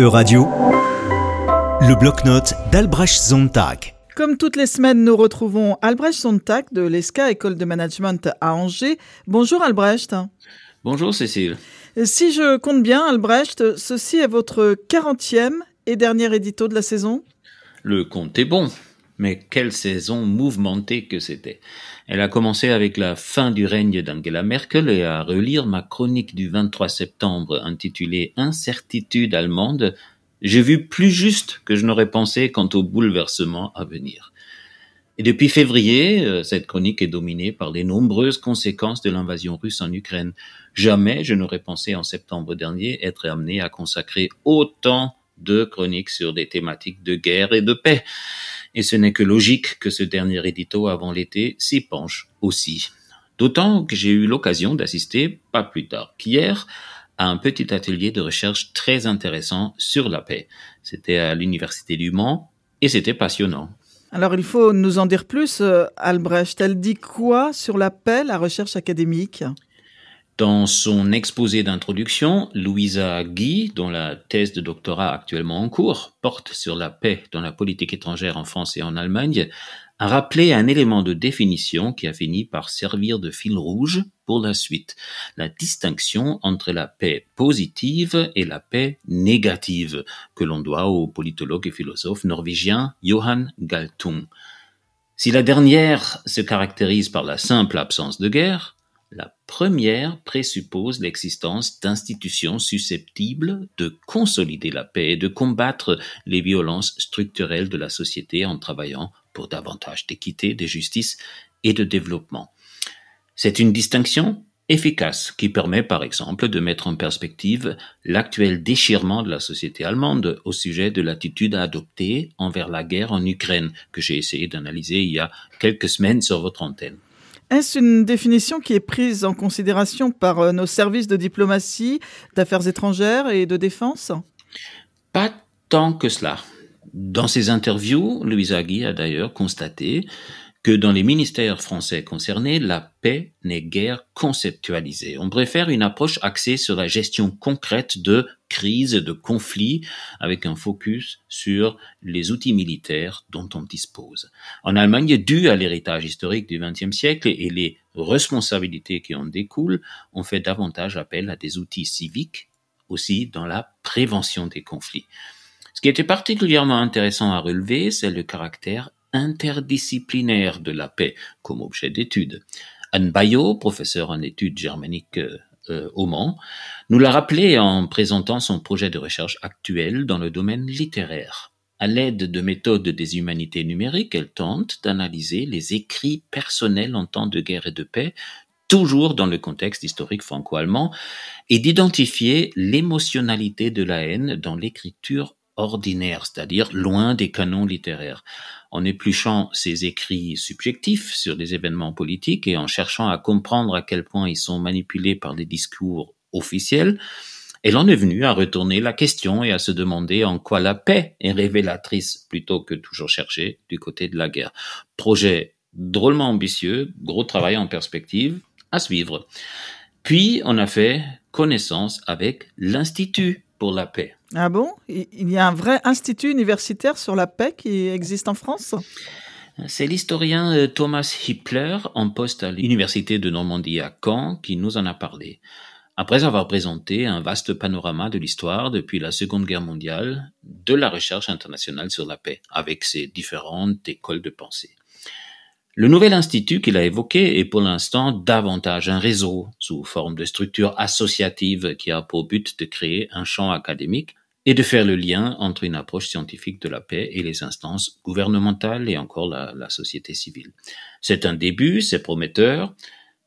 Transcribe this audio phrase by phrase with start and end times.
[0.00, 0.48] E-Radio,
[1.80, 3.94] le bloc-notes d'Albrecht Sontag.
[4.16, 8.98] Comme toutes les semaines, nous retrouvons Albrecht Sontag de l'ESCA, École de Management à Angers.
[9.26, 10.14] Bonjour Albrecht.
[10.82, 11.58] Bonjour Cécile.
[12.04, 17.22] Si je compte bien, Albrecht, ceci est votre 40e et dernier édito de la saison?
[17.82, 18.70] Le compte est bon,
[19.18, 21.60] mais quelle saison mouvementée que c'était.
[22.06, 26.34] Elle a commencé avec la fin du règne d'Angela Merkel et à relire ma chronique
[26.34, 29.94] du 23 septembre intitulée Incertitude allemande,
[30.40, 34.32] j'ai vu plus juste que je n'aurais pensé quant au bouleversement à venir.
[35.18, 39.80] Et depuis février, euh, cette chronique est dominée par les nombreuses conséquences de l'invasion russe
[39.80, 40.32] en Ukraine.
[40.74, 46.32] Jamais je n'aurais pensé en septembre dernier être amené à consacrer autant de chroniques sur
[46.32, 48.04] des thématiques de guerre et de paix
[48.74, 52.88] et ce n'est que logique que ce dernier édito avant l'été s'y penche aussi.
[53.38, 56.66] D'autant que j'ai eu l'occasion d'assister, pas plus tard qu'hier,
[57.18, 60.48] à un petit atelier de recherche très intéressant sur la paix.
[60.82, 62.50] C'était à l'Université du Mans
[62.80, 63.70] et c'était passionnant.
[64.10, 66.60] Alors il faut nous en dire plus, euh, Albrecht.
[66.60, 69.42] Elle dit quoi sur la paix, la recherche académique?
[70.42, 76.52] Dans son exposé d'introduction, Louisa Guy, dont la thèse de doctorat actuellement en cours porte
[76.52, 79.48] sur la paix dans la politique étrangère en France et en Allemagne,
[80.00, 84.40] a rappelé un élément de définition qui a fini par servir de fil rouge pour
[84.40, 84.96] la suite,
[85.36, 90.02] la distinction entre la paix positive et la paix négative,
[90.34, 94.26] que l'on doit au politologue et philosophe norvégien Johan Galtung.
[95.14, 98.74] Si la dernière se caractérise par la simple absence de guerre,
[99.14, 106.94] la première présuppose l'existence d'institutions susceptibles de consolider la paix et de combattre les violences
[106.98, 111.18] structurelles de la société en travaillant pour davantage d'équité, de justice
[111.62, 112.52] et de développement.
[113.36, 119.28] C'est une distinction efficace qui permet par exemple de mettre en perspective l'actuel déchirement de
[119.28, 124.00] la société allemande au sujet de l'attitude à adopter envers la guerre en Ukraine que
[124.00, 126.96] j'ai essayé d'analyser il y a quelques semaines sur votre antenne.
[127.52, 132.00] Est-ce une définition qui est prise en considération par euh, nos services de diplomatie,
[132.34, 134.10] d'affaires étrangères et de défense?
[135.12, 135.30] Pas
[135.68, 136.38] tant que cela.
[136.94, 140.06] Dans ses interviews, Louise Agui a d'ailleurs constaté
[140.62, 145.18] que dans les ministères français concernés, la paix n'est guère conceptualisée.
[145.18, 149.84] On préfère une approche axée sur la gestion concrète de crises, de conflits,
[150.20, 154.30] avec un focus sur les outils militaires dont on dispose.
[154.62, 159.82] En Allemagne, dû à l'héritage historique du XXe siècle et les responsabilités qui en découlent,
[160.12, 162.48] on fait davantage appel à des outils civiques,
[162.88, 165.06] aussi dans la prévention des conflits.
[165.74, 171.60] Ce qui était particulièrement intéressant à relever, c'est le caractère interdisciplinaire de la paix comme
[171.60, 172.44] objet d'étude.
[172.92, 175.18] Anne Bayot, professeur en études germaniques
[175.70, 176.38] euh, au Mans,
[176.90, 181.52] nous l'a rappelé en présentant son projet de recherche actuel dans le domaine littéraire.
[181.78, 187.26] À l'aide de méthodes des humanités numériques, elle tente d'analyser les écrits personnels en temps
[187.26, 188.14] de guerre et de paix,
[188.68, 190.94] toujours dans le contexte historique franco-allemand,
[191.50, 198.24] et d'identifier l'émotionnalité de la haine dans l'écriture ordinaire, c'est-à-dire loin des canons littéraires.
[198.70, 203.82] En épluchant ses écrits subjectifs sur des événements politiques et en cherchant à comprendre à
[203.82, 206.98] quel point ils sont manipulés par des discours officiels,
[207.62, 210.74] elle en est venue à retourner la question et à se demander en quoi la
[210.74, 214.52] paix est révélatrice plutôt que toujours chercher du côté de la guerre.
[214.96, 218.40] Projet drôlement ambitieux, gros travail en perspective,
[218.72, 219.26] à suivre.
[220.02, 224.16] Puis on a fait connaissance avec l'Institut pour la paix.
[224.34, 224.72] Ah bon?
[224.88, 228.74] Il y a un vrai institut universitaire sur la paix qui existe en France?
[229.68, 234.78] C'est l'historien euh, Thomas Hippler, en poste à l'Université de Normandie à Caen, qui nous
[234.78, 235.40] en a parlé.
[235.96, 240.90] Après avoir présenté un vaste panorama de l'histoire depuis la Seconde Guerre mondiale, de la
[240.90, 244.74] recherche internationale sur la paix, avec ses différentes écoles de pensée.
[245.74, 250.26] Le nouvel institut qu'il a évoqué est pour l'instant davantage un réseau sous forme de
[250.26, 254.96] structure associative qui a pour but de créer un champ académique et de faire le
[254.96, 259.70] lien entre une approche scientifique de la paix et les instances gouvernementales et encore la,
[259.70, 260.52] société civile.
[261.00, 262.74] C'est un début, c'est prometteur,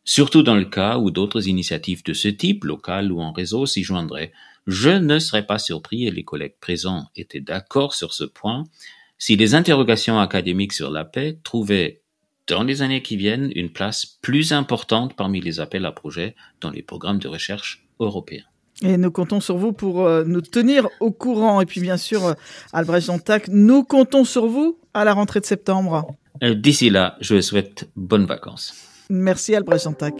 [0.03, 3.81] surtout dans le cas où d'autres initiatives de ce type, locales ou en réseau, s'y
[3.81, 4.33] joindraient.
[4.67, 8.65] Je ne serais pas surpris, et les collègues présents étaient d'accord sur ce point,
[9.17, 12.03] si les interrogations académiques sur la paix trouvaient
[12.47, 16.69] dans les années qui viennent une place plus importante parmi les appels à projets dans
[16.69, 18.43] les programmes de recherche européens.
[18.81, 21.61] Et nous comptons sur vous pour euh, nous tenir au courant.
[21.61, 22.33] Et puis bien sûr, euh,
[22.73, 26.13] Albrecht Jantac, nous comptons sur vous à la rentrée de septembre.
[26.43, 28.75] Euh, d'ici là, je vous souhaite bonnes vacances.
[29.09, 30.15] Merci Albrecht Jantac.